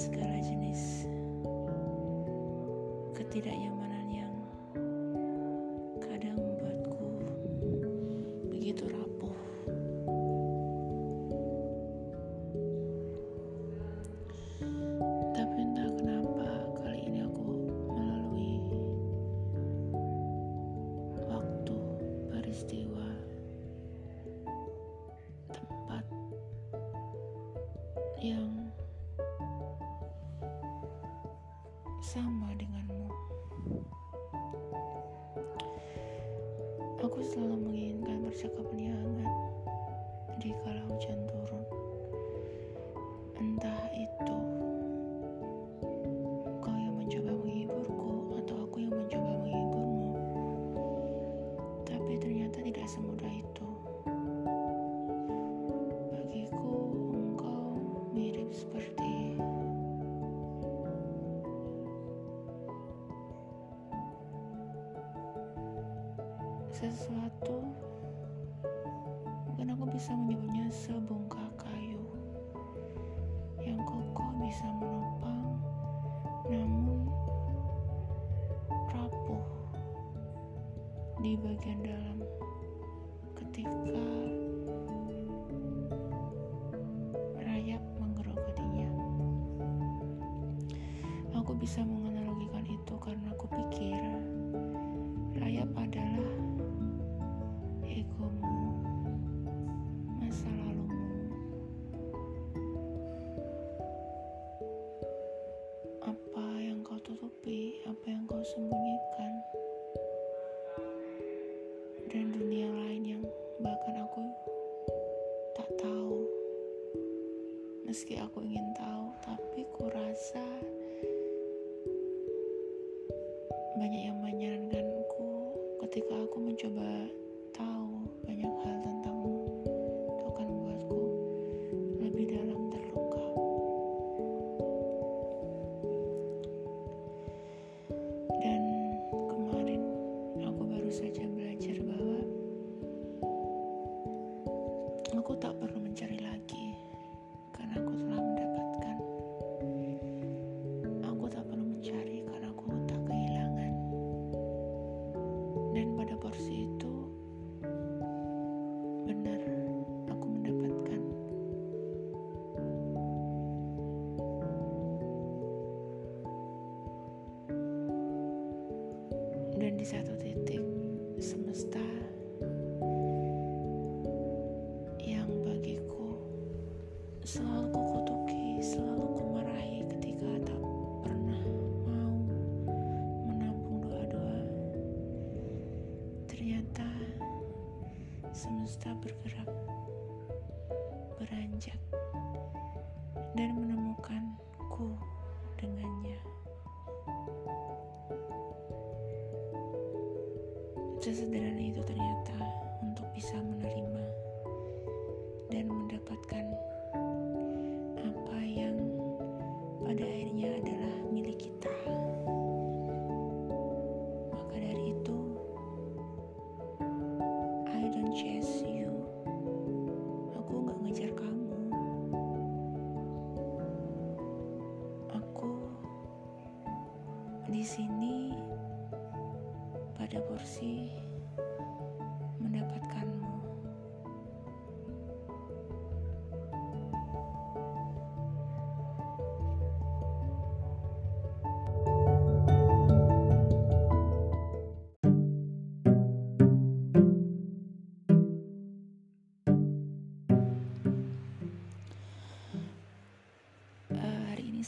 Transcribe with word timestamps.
segala 0.00 0.40
jenis 0.40 1.04
ketidaknyamanan. 3.12 3.99
di 81.30 81.38
bagian 81.38 81.78
dalam. 81.86 82.18
Ketika 83.38 84.02
rayap 87.38 87.78
menggerogotinya 88.02 88.90
Aku 91.38 91.54
bisa 91.54 91.86
menganalogikan 91.86 92.66
itu 92.66 92.94
karena 92.98 93.30
aku 93.30 93.46
pikir 93.46 94.02
rayap 95.38 95.70
adalah 95.78 96.34
egomu, 97.86 98.82
masa 100.18 100.50
lalumu, 100.50 101.30
apa 106.02 106.46
yang 106.58 106.82
kau 106.82 106.98
tutupi, 107.06 107.86
apa 107.86 108.18
yang 108.18 108.26
kau 108.26 108.42
sembunyi 108.42 108.79
bergerak, 189.10 189.50
beranjak, 191.18 191.80
dan 193.34 193.50
menemukanku 193.58 194.94
dengannya. 195.58 196.20
Sesederhana 201.02 201.58
itu 201.58 201.82
ternyata 201.82 202.38
untuk 202.86 203.06
bisa 203.10 203.34
menerima. 203.34 203.89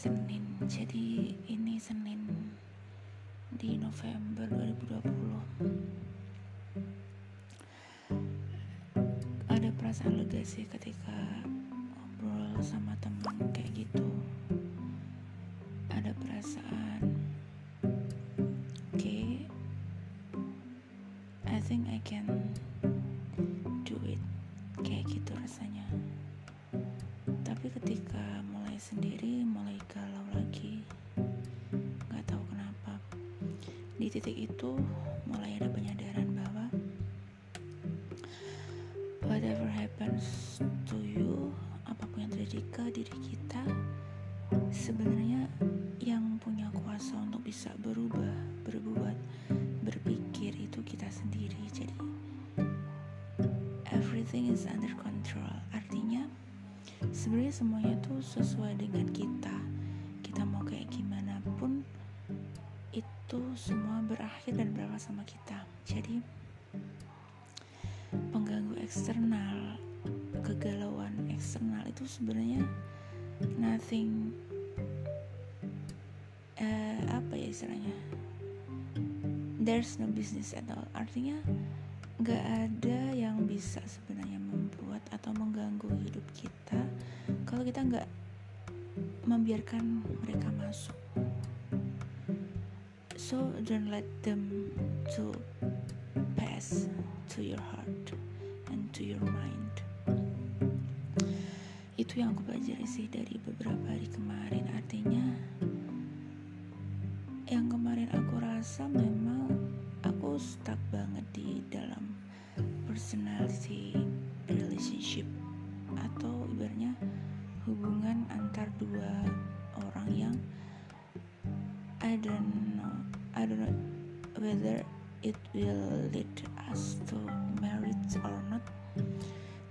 Senin. 0.02 0.42
Jadi 0.66 1.30
ini 1.46 1.78
Senin 1.78 2.26
di 3.54 3.78
November 3.78 4.50
2020 4.50 4.98
ada 9.46 9.68
perasaan 9.78 10.18
lega 10.18 10.42
sih 10.42 10.66
ketika 10.66 11.46
ngobrol 11.46 12.50
sama 12.58 12.98
teman 12.98 13.46
kayak 13.54 13.86
gitu. 13.86 14.02
Ada 15.94 16.10
perasaan 16.18 17.06
sebenarnya 44.82 45.46
yang 46.02 46.42
punya 46.42 46.66
kuasa 46.74 47.14
untuk 47.14 47.46
bisa 47.46 47.70
berubah 47.86 48.34
berbuat 48.66 49.14
berpikir 49.86 50.58
itu 50.58 50.82
kita 50.82 51.06
sendiri. 51.06 51.54
Jadi 51.70 51.94
everything 53.94 54.50
is 54.50 54.66
under 54.66 54.90
control. 54.98 55.54
Artinya 55.70 56.26
sebenarnya 57.14 57.54
semuanya 57.54 57.94
tuh 58.02 58.18
sesuai 58.26 58.74
dengan 58.74 59.06
kita. 59.14 59.54
Kita 60.26 60.42
mau 60.42 60.66
kayak 60.66 60.90
gimana 60.90 61.38
pun 61.62 61.86
itu 62.90 63.40
semua 63.54 64.02
berakhir 64.02 64.58
dan 64.58 64.74
berakhir 64.74 64.98
sama 64.98 65.22
kita. 65.22 65.62
Jadi 65.86 66.18
pengganggu 68.34 68.82
eksternal 68.82 69.78
kegalauan 70.42 71.14
eksternal 71.30 71.86
itu 71.86 72.02
sebenarnya 72.02 72.66
nothing 73.62 74.34
uh, 76.60 77.00
apa 77.10 77.34
ya 77.34 77.48
istilahnya? 77.50 77.94
There's 79.62 79.98
no 79.98 80.10
business 80.10 80.54
at 80.54 80.66
all. 80.70 80.86
Artinya 80.94 81.38
nggak 82.22 82.44
ada 82.44 82.98
yang 83.14 83.46
bisa 83.46 83.82
sebenarnya 83.82 84.38
membuat 84.38 85.02
atau 85.10 85.34
mengganggu 85.34 85.90
hidup 86.06 86.26
kita 86.38 86.78
kalau 87.46 87.66
kita 87.66 87.82
nggak 87.82 88.08
membiarkan 89.26 90.02
mereka 90.22 90.48
masuk. 90.58 90.94
So 93.18 93.54
don't 93.64 93.88
let 93.90 94.06
them 94.26 94.70
to 95.14 95.32
pass 96.36 96.90
to 97.32 97.42
your 97.42 97.62
heart 97.72 98.12
and 98.68 98.92
to 98.92 99.02
your 99.02 99.22
mind 99.22 99.91
itu 102.12 102.20
yang 102.20 102.36
aku 102.36 102.44
pelajari 102.44 102.84
sih 102.84 103.08
dari 103.08 103.40
beberapa 103.40 103.88
hari 103.88 104.04
kemarin. 104.04 104.68
Artinya 104.76 105.32
yang 107.48 107.72
kemarin 107.72 108.04
aku 108.12 108.36
rasa 108.36 108.84
memang 108.84 109.48
aku 110.04 110.36
stuck 110.36 110.76
banget 110.92 111.24
di 111.32 111.64
dalam 111.72 112.12
personality 112.84 113.96
relationship 114.44 115.24
atau 115.96 116.44
ibaratnya 116.52 116.92
hubungan 117.64 118.28
antar 118.28 118.68
dua 118.76 119.24
orang 119.80 120.08
yang 120.12 120.36
I 122.04 122.20
don't 122.20 122.76
know 122.76 122.92
I 123.32 123.48
don't 123.48 123.56
know 123.56 123.72
whether 124.36 124.84
it 125.24 125.40
will 125.56 126.12
lead 126.12 126.28
us 126.68 127.00
to 127.08 127.16
marriage 127.56 128.20
or 128.20 128.36
not. 128.52 128.60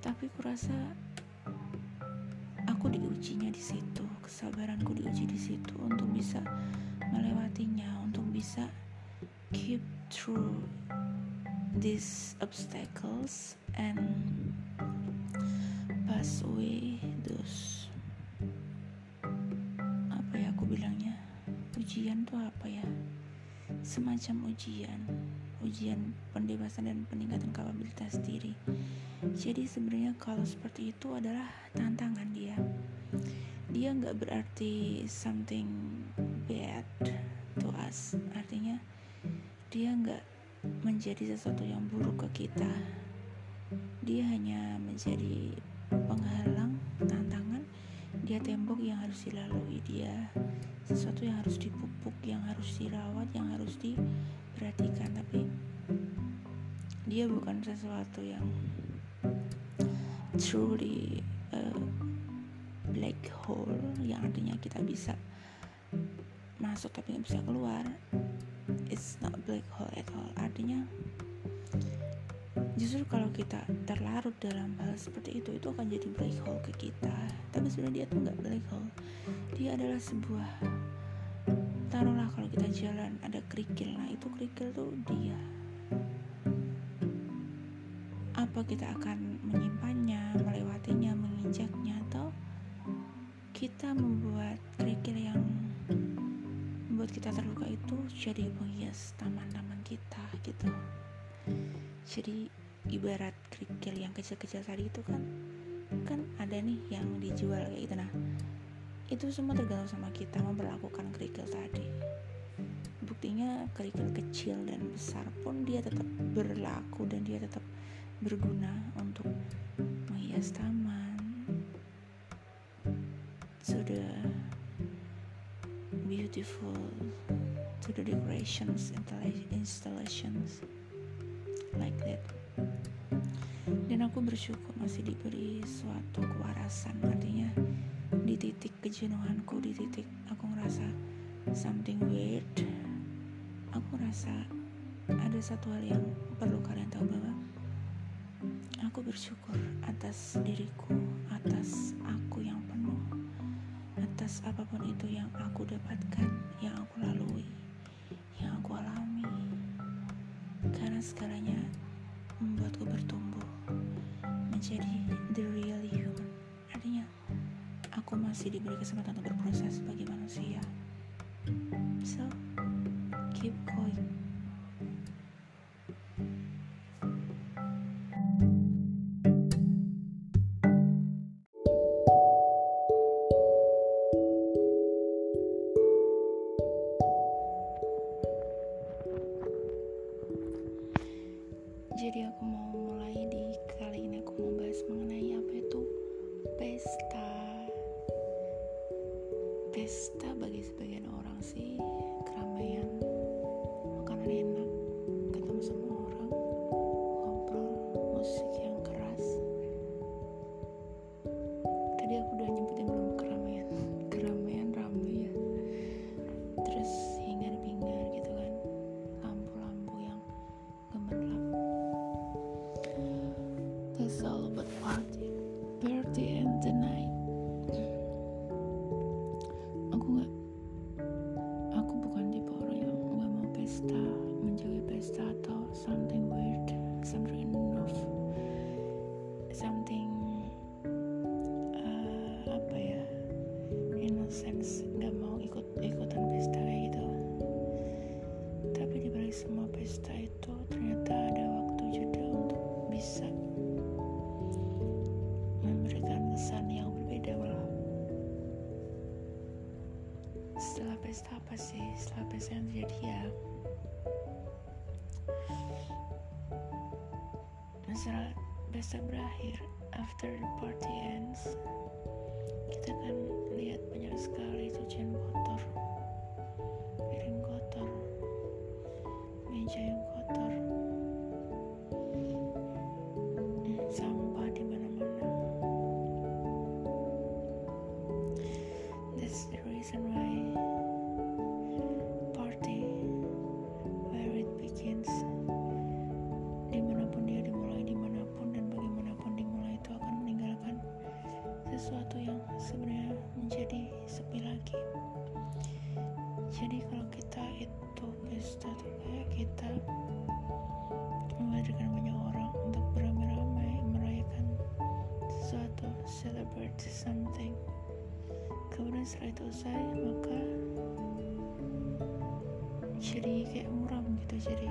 Tapi 0.02 0.26
kurasa 0.34 0.74
diujinya 3.22 3.54
di 3.54 3.62
situ 3.62 4.02
kesabaranku 4.26 4.98
diuji 4.98 5.30
di 5.30 5.38
situ 5.38 5.78
untuk 5.78 6.10
bisa 6.10 6.42
melewatinya 7.14 8.02
untuk 8.02 8.26
bisa 8.34 8.66
keep 9.54 9.78
through 10.10 10.58
these 11.78 12.34
obstacles 12.42 13.62
and 13.78 14.02
pass 16.10 16.42
away 16.50 16.98
those 17.22 17.86
apa 20.10 20.42
ya 20.42 20.50
aku 20.58 20.66
bilangnya 20.66 21.14
ujian 21.78 22.26
tuh 22.26 22.42
apa 22.42 22.74
ya? 22.74 22.86
Semacam 23.86 24.50
ujian 24.50 24.98
ujian 25.62 26.10
pendebasan 26.34 26.90
dan 26.90 27.06
peningkatan 27.06 27.54
kapabilitas 27.54 28.18
diri. 28.26 28.58
Jadi 29.38 29.70
sebenarnya 29.70 30.18
kalau 30.18 30.42
seperti 30.42 30.90
itu 30.90 31.14
adalah 31.14 31.46
tantangan 31.78 32.26
dia 32.34 32.58
dia 33.72 33.96
nggak 33.96 34.20
berarti 34.20 35.04
something 35.08 35.68
bad 36.48 36.84
to 37.56 37.68
us. 37.88 38.20
Artinya 38.36 38.76
dia 39.72 39.96
nggak 39.96 40.24
menjadi 40.84 41.36
sesuatu 41.36 41.64
yang 41.64 41.88
buruk 41.88 42.28
ke 42.28 42.46
kita. 42.46 42.72
Dia 44.04 44.28
hanya 44.28 44.76
menjadi 44.84 45.56
penghalang 45.88 46.76
tantangan 47.00 47.64
dia 48.28 48.40
tembok 48.44 48.80
yang 48.80 49.00
harus 49.00 49.28
dilalui 49.28 49.80
dia 49.84 50.12
sesuatu 50.88 51.24
yang 51.24 51.40
harus 51.40 51.56
dipupuk 51.56 52.16
yang 52.24 52.44
harus 52.44 52.68
dirawat 52.76 53.28
yang 53.32 53.48
harus 53.56 53.80
diperhatikan. 53.80 55.16
Tapi 55.16 55.48
dia 57.08 57.28
bukan 57.28 57.64
sesuatu 57.64 58.20
yang 58.20 58.44
truly 60.36 61.24
uh, 61.56 61.80
black 62.92 63.20
hole 63.52 63.76
yang 64.00 64.24
artinya 64.24 64.56
kita 64.64 64.80
bisa 64.80 65.12
masuk 66.64 66.96
tapi 66.96 67.18
nggak 67.18 67.26
bisa 67.28 67.40
keluar 67.44 67.84
it's 68.88 69.18
not 69.24 69.34
black 69.48 69.66
hole 69.76 69.90
at 69.96 70.08
all. 70.16 70.30
Artinya 70.40 70.84
justru 72.76 73.04
kalau 73.08 73.30
kita 73.32 73.64
terlarut 73.88 74.36
dalam 74.44 74.76
hal 74.84 74.94
seperti 74.96 75.40
itu 75.44 75.56
itu 75.56 75.68
akan 75.72 75.88
jadi 75.88 76.08
black 76.16 76.36
hole 76.44 76.62
ke 76.64 76.72
kita. 76.88 77.16
Tapi 77.52 77.68
sebenarnya 77.72 78.04
dia 78.04 78.06
tuh 78.12 78.20
nggak 78.24 78.40
black 78.44 78.66
hole. 78.72 78.90
Dia 79.56 79.70
adalah 79.76 80.02
sebuah 80.02 80.50
taruhlah 81.92 82.30
kalau 82.36 82.48
kita 82.52 82.68
jalan 82.72 83.12
ada 83.24 83.40
kerikil. 83.52 83.96
Nah 83.96 84.08
itu 84.12 84.28
kerikil 84.36 84.68
tuh 84.76 84.92
dia. 85.08 85.40
Apa 88.36 88.66
kita 88.66 88.90
akan 88.98 89.40
menyimpannya 89.48 90.40
melewatinya 90.40 91.14
menginjaknya 91.14 91.96
atau 92.10 92.34
kita 93.82 93.98
membuat 93.98 94.62
kerikil 94.78 95.18
yang 95.18 95.42
membuat 96.86 97.10
kita 97.18 97.34
terluka 97.34 97.66
itu 97.66 97.98
jadi 98.14 98.46
penghias 98.54 99.18
taman-taman 99.18 99.82
kita 99.82 100.22
gitu. 100.46 100.70
Jadi 102.06 102.46
ibarat 102.94 103.34
kerikil 103.50 104.06
yang 104.06 104.14
kecil-kecil 104.14 104.62
tadi 104.62 104.86
itu 104.86 105.02
kan 105.02 105.18
kan 106.06 106.22
ada 106.38 106.62
nih 106.62 106.78
yang 106.94 107.10
dijual 107.18 107.58
kayak 107.58 107.90
gitu. 107.90 107.96
Nah 107.98 108.12
itu 109.10 109.26
semua 109.34 109.58
tergantung 109.58 109.90
sama 109.90 110.14
kita 110.14 110.38
memperlakukan 110.46 111.18
kerikil 111.18 111.50
tadi. 111.50 111.90
Buktinya 113.02 113.66
kerikil 113.74 114.14
kecil 114.14 114.62
dan 114.62 114.94
besar 114.94 115.26
pun 115.42 115.66
dia 115.66 115.82
tetap 115.82 116.06
berlaku 116.38 117.10
dan 117.10 117.26
dia 117.26 117.42
tetap 117.42 117.66
berguna 118.22 118.94
untuk 119.02 119.26
menghias 120.06 120.54
taman 120.54 121.02
to 123.68 123.78
the 123.86 124.04
beautiful 126.08 126.74
to 127.82 127.94
the 127.94 128.04
decorations 128.04 128.92
installations 129.52 130.62
like 131.78 131.98
that. 132.02 132.22
Dan 133.86 134.02
aku 134.02 134.26
bersyukur 134.26 134.74
masih 134.82 135.06
diberi 135.06 135.62
suatu 135.62 136.26
kewarasan 136.26 136.98
artinya 137.06 137.48
di 138.26 138.36
titik 138.36 138.74
kejenuhanku 138.82 139.62
di 139.62 139.72
titik 139.78 140.08
aku 140.28 140.50
ngerasa 140.52 140.88
something 141.54 142.02
weird 142.12 142.48
aku 143.72 143.88
ngerasa 143.96 144.34
ada 145.08 145.40
satu 145.40 145.72
hal 145.72 145.84
yang 145.96 146.04
perlu 146.40 146.60
kalian 146.66 146.90
tahu 146.92 147.08
bahwa 147.08 147.34
aku 148.84 149.00
bersyukur 149.06 149.56
atas 149.88 150.40
diriku 150.44 150.92
atas 151.32 151.96
aku 152.04 152.44
yang 152.44 152.60
atas 154.22 154.46
apa 154.46 154.62
pun 154.70 154.78
itu 154.86 155.18
yang 155.18 155.26
aku 155.34 155.66
dapatkan 155.66 156.30
yang 156.62 156.78
aku 156.78 157.02
lalui 157.02 157.42
yang 158.38 158.54
aku 158.62 158.78
alami. 158.78 159.26
Karena 160.78 161.02
segalanya 161.02 161.58
membuatku 162.38 162.86
bertumbuh 162.86 163.42
menjadi 164.54 165.10
the 165.34 165.42
real 165.58 165.82
human. 165.90 166.30
Artinya 166.70 167.02
aku 167.98 168.14
masih 168.14 168.54
diberi 168.54 168.78
kesempatan 168.78 169.18
untuk 169.18 169.34
berproses 169.34 169.82
sebagai 169.82 170.06
manusia. 170.06 170.62
So 172.06 172.22
keep 173.34 173.58
going 173.74 174.06
terakhir 269.32 269.60
after 269.94 270.28
the 270.28 270.50
party 270.60 270.92
ends. 271.08 271.56
Kita 272.72 272.92
akan 272.92 273.16
lihat 273.56 273.80
banyak 273.92 274.16
sekali 274.20 274.72
cucian 274.76 275.16
kotor. 275.16 275.62
maka 319.96 320.40
jadi 323.02 323.50
kayak 323.50 323.70
muram 323.74 324.06
gitu 324.26 324.52
jadi 324.52 324.70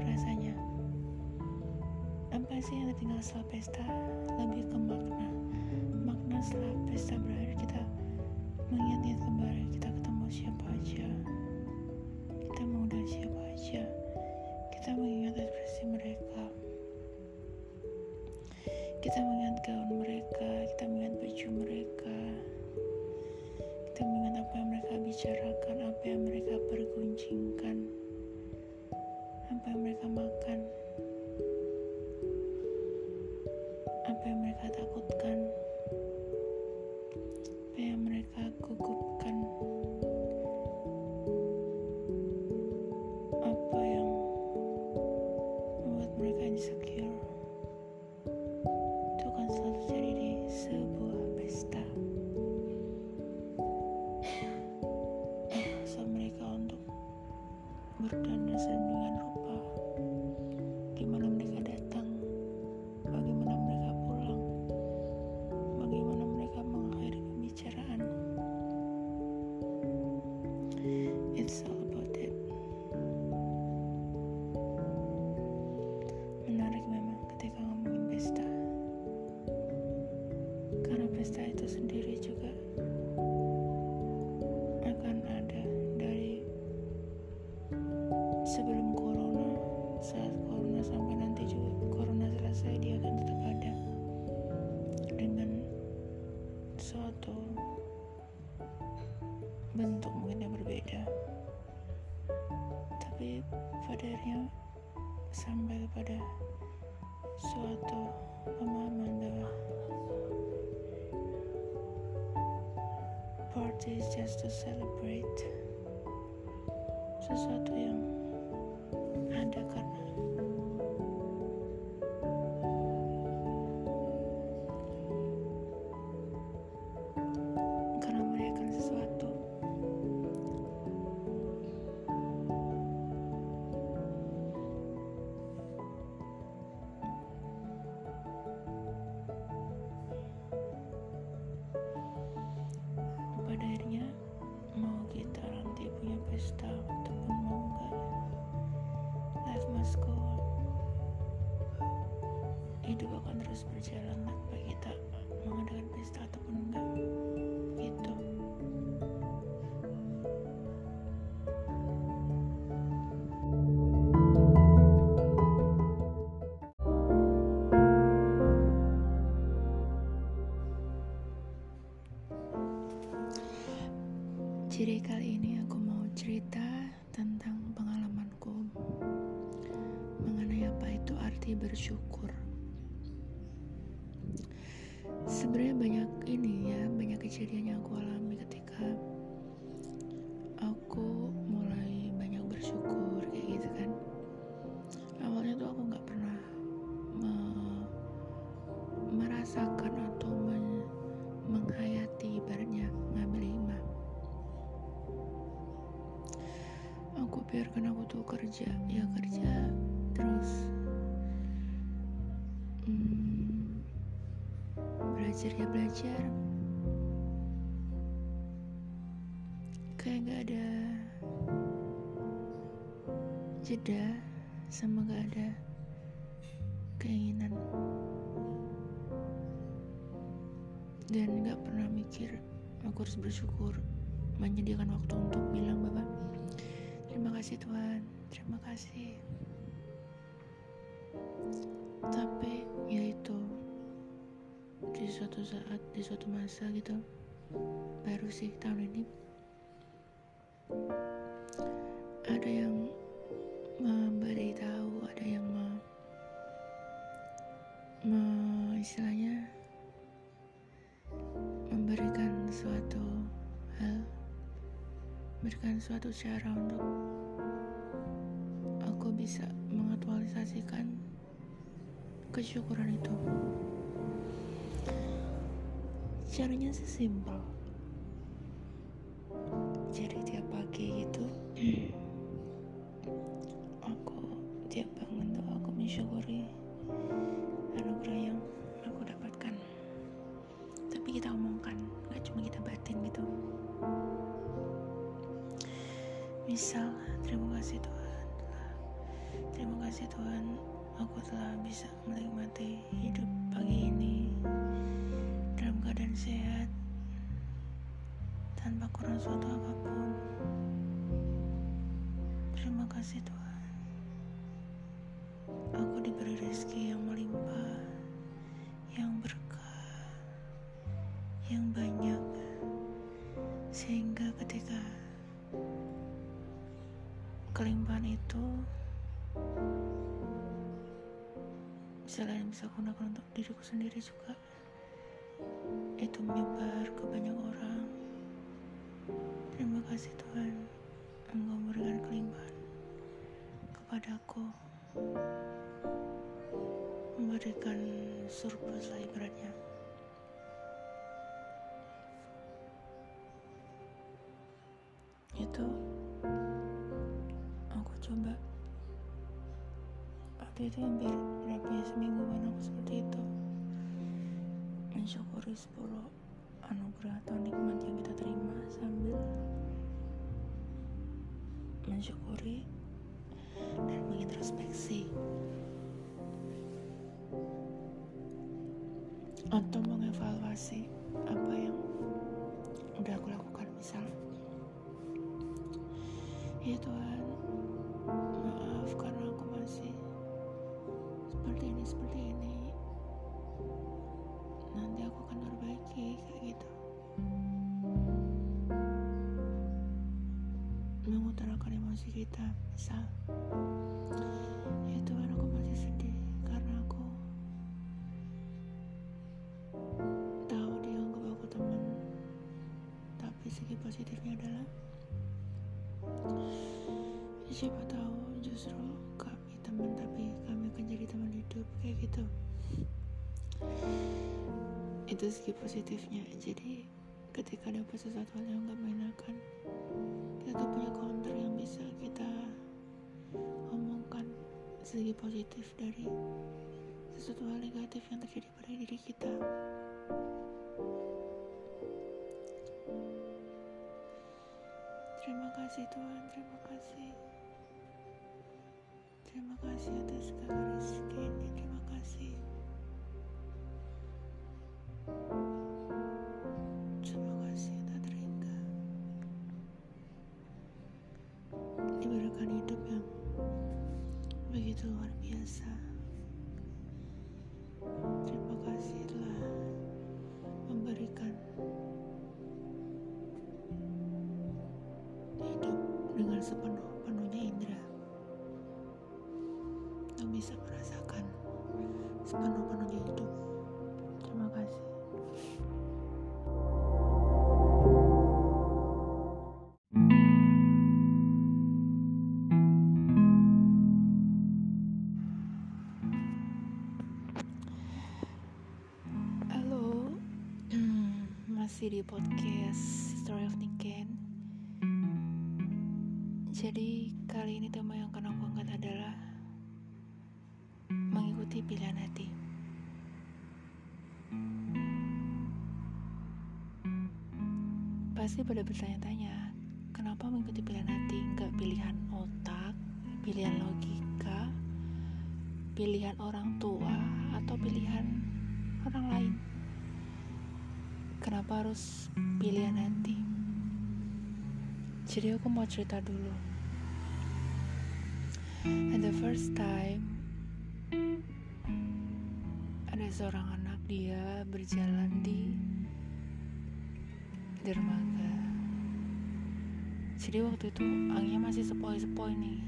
rasanya 0.00 0.56
apa 2.32 2.54
sih 2.60 2.76
yang 2.76 2.92
tertinggal 2.92 3.20
setelah 3.24 3.46
pesta? 3.50 3.84
Lebih 4.36 4.64
ke 4.68 4.78
makna. 4.78 5.28
Makna 6.04 6.38
setelah 6.44 6.72
pesta 6.88 7.14
berakhir 7.16 7.54
kita 7.60 7.80
mengingat-ingat 8.68 9.20
kembali 9.24 9.64
kita 9.72 9.87
bentuk 99.78 100.10
mungkin 100.10 100.42
yang 100.42 100.52
berbeda. 100.58 101.06
Tapi 102.98 103.46
pada 103.86 104.06
akhirnya 104.10 104.50
sampai 105.30 105.86
kepada 105.86 106.18
suatu 107.38 108.00
pemahaman 108.58 109.12
bahwa 109.22 109.48
party 113.54 114.02
is 114.02 114.06
just 114.10 114.42
to 114.42 114.50
celebrate 114.50 115.38
sesuatu 117.22 117.70
yang 117.70 118.07
terus 153.48 153.64
berjalan 153.72 154.28
tanpa 154.28 154.56
kita. 154.60 154.92
Merasakan 199.48 199.96
atau 200.12 200.28
men 200.28 200.84
menghayati 201.48 202.36
ibaratnya 202.36 202.84
ngambil 203.16 203.48
hikmah. 203.48 203.80
Aku 207.24 207.40
biarkan 207.48 207.88
aku 207.88 208.02
tuh 208.12 208.24
kerja. 208.28 208.68
Ya 208.92 209.08
kerja 209.16 209.72
terus. 210.12 210.68
Hmm, 212.84 213.80
belajar 215.16 215.52
ya 215.56 215.64
belajar 215.72 216.22
harus 233.08 233.24
bersyukur 233.24 233.72
menyediakan 234.36 234.92
waktu 234.92 235.16
untuk 235.16 235.40
bilang 235.48 235.80
bapak 235.80 236.04
terima 237.08 237.32
kasih 237.32 237.56
Tuhan 237.56 238.04
terima 238.28 238.60
kasih. 238.68 239.16
Tapi 242.04 242.68
ya 242.84 243.08
itu 243.08 243.38
di 244.92 245.08
suatu 245.08 245.40
saat 245.40 245.80
di 245.96 246.04
suatu 246.04 246.28
masa 246.28 246.68
gitu 246.76 247.00
baru 248.04 248.28
sih 248.28 248.52
tahun 248.60 248.92
ini 248.92 249.04
ada 252.28 252.50
yang 252.52 252.92
memberitahu 253.80 255.00
ada 255.08 255.24
yang 255.24 255.48
me, 255.48 255.66
me 258.04 258.20
istilahnya 258.76 259.27
memberikan 265.48 265.80
suatu 265.80 266.12
cara 266.12 266.52
untuk 266.52 266.84
aku 268.84 269.08
bisa 269.16 269.48
mengaktualisasikan 269.72 270.92
kesyukuran 272.36 272.92
itu. 272.92 273.14
Caranya 276.28 276.68
sesimpel 276.68 277.40
jadi 279.88 280.20
tiap 280.28 280.44
pagi 280.52 281.08
gitu 281.08 281.24
kasih 299.98 300.14
Tuhan 300.14 300.46
aku 301.02 301.18
telah 301.26 301.58
bisa 301.66 301.90
menikmati 302.06 302.78
hidup 303.02 303.26
pagi 303.50 303.90
ini 303.90 304.30
dalam 305.58 305.74
keadaan 305.82 306.14
sehat 306.14 306.70
tanpa 308.54 308.86
kurang 308.94 309.18
suatu 309.18 309.42
apa 309.42 309.72
pun. 309.82 310.10
Terima 312.54 312.86
kasih 312.94 313.18
Tuhan. 313.26 313.62
Aku 315.82 315.98
diberi 315.98 316.46
rezeki 316.46 316.87
bisa 332.58 332.74
gunakan 332.74 333.14
untuk 333.14 333.22
diriku 333.38 333.62
sendiri 333.62 334.02
juga. 334.02 334.34
Itu 335.94 336.18
menyebar 336.26 336.90
ke 336.90 337.02
banyak 337.06 337.30
orang. 337.30 337.86
Terima 339.54 339.78
kasih 339.86 340.10
Tuhan. 340.18 340.66
Engkau 341.30 341.54
memberikan 341.54 342.02
kelimpahan 342.10 342.56
kepadaku. 343.70 344.42
Memberikan 347.14 347.78
surplus 348.26 348.90
lah 348.90 349.06
ibaratnya. 349.06 349.54
Itu 355.38 355.62
aku 357.70 357.92
coba. 358.02 358.34
Waktu 360.42 360.66
itu 360.66 360.82
hampir 360.82 361.37
berapa 361.68 361.84
ya 361.84 361.92
semingguan 361.92 362.48
aku 362.48 362.60
seperti 362.64 363.04
itu. 363.04 363.22
Mensyukuri 364.96 365.52
10 365.52 365.84
anugerah 366.64 367.16
atau 367.20 367.36
nikmat 367.44 367.76
yang 367.84 367.96
kita 368.00 368.12
terima 368.16 368.56
sambil 368.72 369.20
mensyukuri 371.84 372.64
dan 373.84 374.00
mengintrospeksi. 374.08 375.12
Atau 379.52 379.84
mengevaluasi 379.84 380.88
apa 381.28 381.52
yang 381.52 381.76
udah 382.96 383.12
aku 383.12 383.28
lakukan 383.28 383.68
misal. 383.76 384.08
Ya 386.64 386.80
Tuhan 386.80 387.27
kita 402.18 402.50
misal. 402.74 402.98
Ya 404.90 404.98
Tuhan 405.06 405.30
aku 405.38 405.46
masih 405.54 405.86
sedih 405.86 406.18
karena 406.42 406.74
aku 406.82 407.06
tahu 410.50 410.72
dia 410.82 410.98
anggap 410.98 411.24
aku 411.30 411.46
teman. 411.46 411.78
Tapi 413.22 413.46
segi 413.46 413.78
positifnya 413.78 414.34
adalah 414.34 414.66
ya 417.46 417.52
siapa 417.54 417.86
tahu 417.86 418.42
justru 418.42 418.74
kami 419.14 419.54
teman 419.62 419.94
tapi 419.94 420.26
kami 420.50 420.74
akan 420.74 420.84
jadi 420.90 421.06
teman 421.06 421.30
hidup 421.30 421.66
kayak 421.78 422.02
gitu. 422.02 422.26
Itu 425.06 425.24
segi 425.30 425.54
positifnya. 425.54 426.26
Jadi 426.42 426.82
ketika 427.30 427.70
dapat 427.70 427.94
sesuatu 427.94 428.42
yang 428.42 428.66
gak 428.66 428.74
menyenangkan 428.82 429.38
kita 430.48 430.64
punya 430.64 430.88
counter 430.96 431.28
yang 431.36 431.52
bisa 431.60 431.84
kita 432.00 432.24
omongkan 433.68 434.24
segi 434.80 435.12
positif 435.12 435.76
dari 435.76 436.08
sesuatu 437.20 437.44
hal 437.52 437.60
negatif 437.60 438.00
yang 438.08 438.16
terjadi 438.24 438.48
pada 438.56 438.70
diri 438.72 438.96
kita. 439.04 439.28
Terima 445.20 445.48
kasih 445.52 445.84
Tuhan. 445.92 446.22
Terima 446.32 446.58
kasih. 446.64 447.10
Terima 449.28 449.56
kasih 449.60 449.92
atas 450.00 450.22
segala 450.32 450.56
rezeki 450.80 451.17
masih 501.78 501.94
di 501.94 502.02
podcast 502.02 503.14
Story 503.22 503.46
of 503.46 503.54
Niken. 503.54 504.10
Jadi 506.50 507.14
kali 507.30 507.62
ini 507.62 507.70
tema 507.70 507.94
yang 507.94 508.10
akan 508.10 508.34
aku 508.34 508.50
angkat 508.50 508.82
adalah 508.82 509.14
mengikuti 510.90 511.62
pilihan 511.62 511.94
hati. 511.94 512.26
Pasti 518.18 518.42
pada 518.42 518.66
bertanya-tanya, 518.66 519.54
kenapa 519.94 520.26
mengikuti 520.26 520.58
pilihan 520.66 520.90
hati, 520.90 521.18
nggak 521.38 521.62
pilihan 521.62 521.94
otak, 522.10 522.74
pilihan 523.22 523.54
logika, 523.54 524.50
pilihan 525.78 526.18
orang 526.18 526.58
tua, 526.58 526.98
atau 527.38 527.54
pilihan 527.54 528.02
orang 528.82 529.06
lain? 529.14 529.47
Kenapa 531.28 531.60
harus 531.60 532.08
pilihan 532.40 532.72
hati? 532.72 533.20
Jadi 535.04 535.36
aku 535.36 535.52
mau 535.52 535.68
cerita 535.68 536.00
dulu. 536.00 536.32
And 538.64 539.04
the 539.04 539.12
first 539.20 539.52
time 539.52 540.08
ada 542.88 543.04
seorang 543.12 543.44
anak 543.60 543.76
dia 543.84 544.40
berjalan 544.48 545.20
di 545.20 545.52
dermaga. 547.60 548.36
Jadi 550.16 550.40
waktu 550.48 550.72
itu 550.72 551.12
anginnya 551.12 551.44
masih 551.44 551.68
sepoi-sepoi 551.68 552.32
nih. 552.40 552.60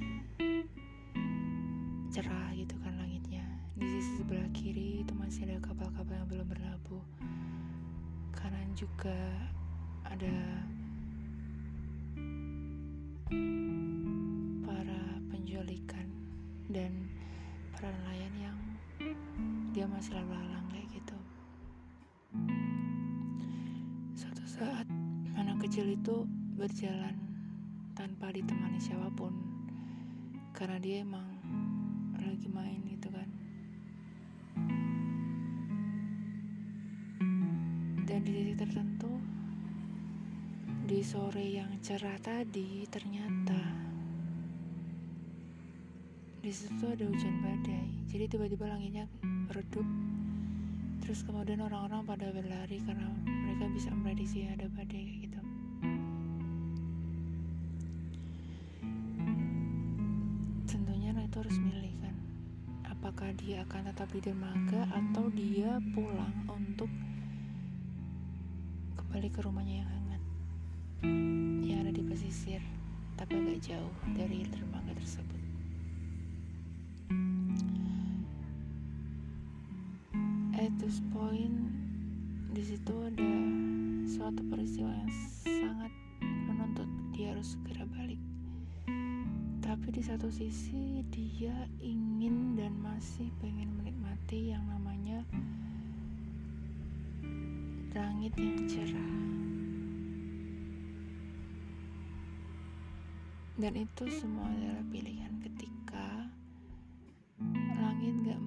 Cerah 2.12 2.53
gitu 2.53 2.77
kan 2.85 2.92
langitnya. 3.01 3.49
Di 3.81 3.88
sisi 3.88 4.20
sebelah 4.20 4.53
kiri 4.53 5.01
itu 5.01 5.16
masih 5.16 5.49
ada 5.49 5.64
kapal-kapal 5.64 6.12
yang 6.12 6.29
belum 6.29 6.44
berlabuh. 6.44 7.05
Kanan 8.37 8.75
juga 8.77 9.16
ada 10.05 10.37
para 14.66 15.01
penjual 15.31 15.64
ikan 15.85 16.09
dan 16.69 16.93
para 17.73 17.88
nelayan 17.88 18.35
yang 18.37 18.59
dia 19.73 19.88
masih 19.88 20.19
lalu 20.19 20.37
lalang 20.37 20.66
kayak 20.69 20.88
gitu. 20.93 21.19
Suatu 24.19 24.45
saat 24.45 24.85
anak 25.38 25.64
kecil 25.64 25.88
itu 25.97 26.29
berjalan 26.61 27.16
tanpa 27.97 28.29
ditemani 28.29 28.77
siapa 28.77 29.09
pun 29.16 29.33
karena 30.53 30.77
dia 30.77 31.01
emang 31.01 31.25
lagi 32.21 32.53
main 32.53 32.85
gitu 32.85 33.00
sore 41.11 41.42
yang 41.42 41.75
cerah 41.83 42.14
tadi 42.23 42.87
ternyata 42.87 43.59
di 46.38 46.55
situ 46.55 46.87
ada 46.87 47.03
hujan 47.03 47.35
badai. 47.42 47.90
Jadi 48.07 48.31
tiba-tiba 48.31 48.70
langitnya 48.70 49.11
redup. 49.51 49.83
Terus 51.03 51.27
kemudian 51.27 51.66
orang-orang 51.66 52.07
pada 52.07 52.31
berlari 52.31 52.79
karena 52.87 53.11
mereka 53.27 53.66
bisa 53.75 53.90
memprediksi 53.90 54.46
ada 54.55 54.70
badai 54.70 55.27
gitu. 55.27 55.40
Tentunya 60.70 61.11
itu 61.11 61.37
harus 61.42 61.59
milih 61.59 61.94
kan. 62.07 62.14
Apakah 62.87 63.35
dia 63.35 63.66
akan 63.66 63.90
tetap 63.90 64.14
di 64.14 64.23
dermaga 64.23 64.87
atau 64.94 65.27
dia 65.35 65.75
pulang 65.90 66.46
untuk 66.46 66.87
kembali 68.94 69.27
ke 69.35 69.42
rumahnya 69.42 69.83
yang 69.83 69.90
hangat 69.90 70.10
pesisir 72.11 72.59
tapi 73.14 73.38
agak 73.38 73.62
jauh 73.62 73.94
dari 74.18 74.42
dermaga 74.51 74.90
tersebut. 74.99 75.38
At 80.59 80.75
this 80.83 80.99
point 81.14 81.70
di 82.51 82.62
situ 82.66 82.94
ada 83.07 83.33
suatu 84.11 84.42
peristiwa 84.51 84.90
yang 84.90 85.12
sangat 85.46 85.92
menuntut 86.51 86.90
dia 87.14 87.31
harus 87.31 87.55
segera 87.55 87.87
balik. 87.94 88.18
Tapi 89.62 89.88
di 89.94 90.03
satu 90.03 90.27
sisi 90.27 91.07
dia 91.14 91.55
ingin 91.79 92.59
dan 92.59 92.75
masih 92.83 93.31
pengen 93.38 93.70
menikmati 93.79 94.51
yang 94.51 94.66
namanya 94.66 95.23
langit 97.94 98.35
yang 98.35 98.59
cerah. 98.66 99.19
Dan 103.61 103.77
itu 103.77 104.09
semua 104.09 104.49
adalah 104.49 104.81
pilihan 104.88 105.37
ketika 105.44 106.33
langit 107.77 108.16
gak 108.25 108.40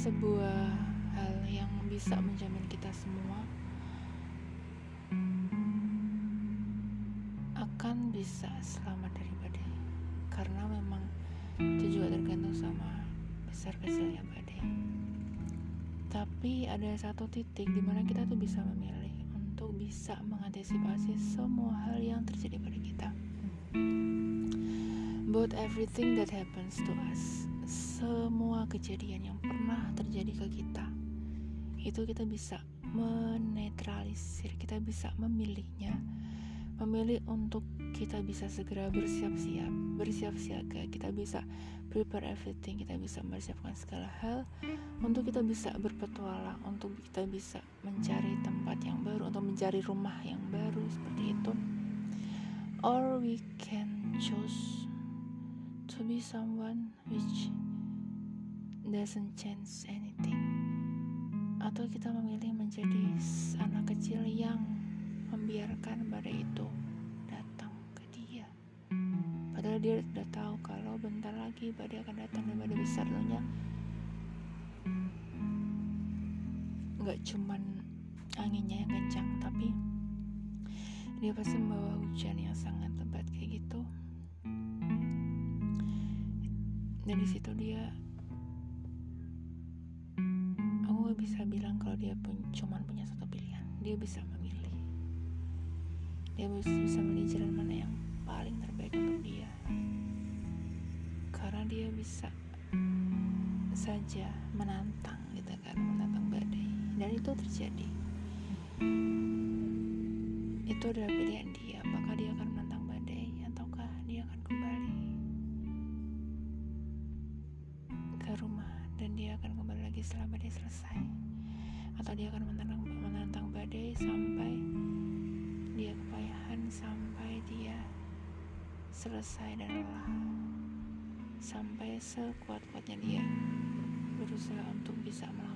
sebuah 0.00 0.64
hal 1.12 1.36
yang 1.44 1.68
bisa 1.84 2.16
menjamin 2.16 2.64
kita 2.72 2.88
semua 2.88 3.36
akan 7.52 8.08
bisa 8.08 8.48
selamat 8.64 9.12
dari 9.12 9.28
badai 9.44 9.72
karena 10.32 10.62
memang 10.72 11.04
itu 11.60 12.00
juga 12.00 12.16
tergantung 12.16 12.56
sama 12.56 13.04
besar 13.44 13.76
kecilnya 13.84 14.24
badai. 14.24 14.64
Tapi 16.08 16.64
ada 16.64 16.96
satu 16.96 17.28
titik 17.28 17.68
di 17.68 17.84
mana 17.84 18.00
kita 18.00 18.24
tuh 18.24 18.40
bisa 18.40 18.64
memilih 18.72 19.12
untuk 19.36 19.76
bisa 19.76 20.16
mengantisipasi 20.24 21.12
semua 21.20 21.76
hal 21.84 22.00
yang 22.00 22.24
terjadi 22.24 22.56
pada 22.56 22.78
kita. 22.80 23.08
About 25.28 25.52
everything 25.60 26.16
that 26.16 26.32
happens 26.32 26.80
to 26.88 26.92
us, 27.12 27.49
semua 27.70 28.66
kejadian 28.66 29.30
yang 29.30 29.38
pernah 29.38 29.94
terjadi 29.94 30.42
ke 30.42 30.46
kita, 30.58 30.82
itu 31.78 32.02
kita 32.02 32.26
bisa 32.26 32.58
menetralisir, 32.90 34.50
kita 34.58 34.82
bisa 34.82 35.14
memilihnya, 35.22 35.94
memilih 36.82 37.22
untuk 37.30 37.62
kita 37.94 38.26
bisa 38.26 38.50
segera 38.50 38.90
bersiap-siap, 38.90 39.70
bersiap 39.94 40.34
siaga, 40.34 40.82
kita 40.90 41.14
bisa 41.14 41.46
prepare 41.94 42.26
everything, 42.34 42.82
kita 42.82 42.98
bisa 42.98 43.22
mempersiapkan 43.22 43.74
segala 43.78 44.10
hal 44.18 44.42
untuk 44.98 45.30
kita 45.30 45.38
bisa 45.46 45.70
berpetualang, 45.78 46.58
untuk 46.66 46.90
kita 47.06 47.22
bisa 47.30 47.62
mencari 47.86 48.34
tempat 48.42 48.82
yang 48.82 48.98
baru, 49.06 49.30
untuk 49.30 49.46
mencari 49.46 49.78
rumah 49.86 50.18
yang 50.26 50.42
baru 50.50 50.82
seperti 50.90 51.22
itu. 51.38 51.52
Or 52.82 53.22
we 53.22 53.38
can 53.62 54.18
choose 54.18 54.89
to 55.90 56.06
be 56.06 56.22
someone 56.22 56.94
which 57.10 57.50
doesn't 58.86 59.34
change 59.34 59.90
anything. 59.90 60.38
Atau 61.58 61.90
kita 61.90 62.14
memilih 62.14 62.54
menjadi 62.54 63.10
anak 63.58 63.90
kecil 63.90 64.22
yang 64.22 64.62
membiarkan 65.34 66.06
badai 66.06 66.46
itu 66.46 66.66
datang 67.26 67.74
ke 67.98 68.06
dia. 68.14 68.46
Padahal 69.50 69.82
dia 69.82 69.98
sudah 69.98 70.26
tahu 70.30 70.54
kalau 70.62 70.94
bentar 71.02 71.34
lagi 71.34 71.74
badai 71.74 72.06
akan 72.06 72.22
datang 72.22 72.42
dan 72.46 72.56
badai 72.62 72.78
besar 72.78 73.04
tentunya 73.10 73.42
nggak 77.02 77.18
cuman 77.24 77.62
anginnya 78.38 78.86
yang 78.86 78.90
kencang 78.92 79.28
tapi 79.42 79.72
dia 81.18 81.32
pasti 81.34 81.56
membawa 81.58 81.96
hujan 81.98 82.36
yang 82.36 82.54
sangat 82.54 82.92
dan 83.00 83.99
di 87.14 87.26
situ 87.26 87.50
dia. 87.54 87.80
Aku 90.86 91.10
gak 91.10 91.18
bisa 91.18 91.46
bilang 91.46 91.78
kalau 91.78 91.94
dia 91.94 92.14
pun 92.18 92.34
cuman 92.50 92.82
punya 92.82 93.06
satu 93.06 93.26
pilihan. 93.30 93.62
Dia 93.86 93.94
bisa 93.94 94.18
memilih. 94.34 94.74
Dia 96.34 96.50
bisa 96.50 96.98
memilih 96.98 97.30
jalan 97.30 97.52
mana 97.54 97.74
yang 97.86 97.92
paling 98.26 98.58
terbaik 98.58 98.90
untuk 98.94 99.22
dia. 99.22 99.50
Karena 101.30 101.62
dia 101.70 101.86
bisa 101.94 102.28
saja 103.70 104.26
menantang 104.52 105.18
gitu 105.38 105.54
kan 105.62 105.78
menantang 105.78 106.26
badai. 106.26 106.68
Dan 106.98 107.10
itu 107.14 107.30
terjadi. 107.32 107.88
Itu 110.66 110.84
adalah 110.90 111.10
pilihan 111.10 111.48
dia 111.54 111.69
setelah 120.10 120.26
badai 120.34 120.50
selesai 120.50 120.98
atau 122.02 122.12
dia 122.18 122.26
akan 122.34 122.42
menantang, 122.50 122.82
menantang 122.82 123.46
badai 123.54 123.94
sampai 123.94 124.58
dia 125.78 125.94
kepayahan 125.94 126.66
sampai 126.66 127.38
dia 127.46 127.78
selesai 128.90 129.54
dan 129.54 129.70
lelah 129.70 130.10
sampai 131.38 131.94
sekuat-kuatnya 132.02 132.98
dia 132.98 133.22
berusaha 134.18 134.66
untuk 134.74 134.98
bisa 135.06 135.30
melawan. 135.30 135.49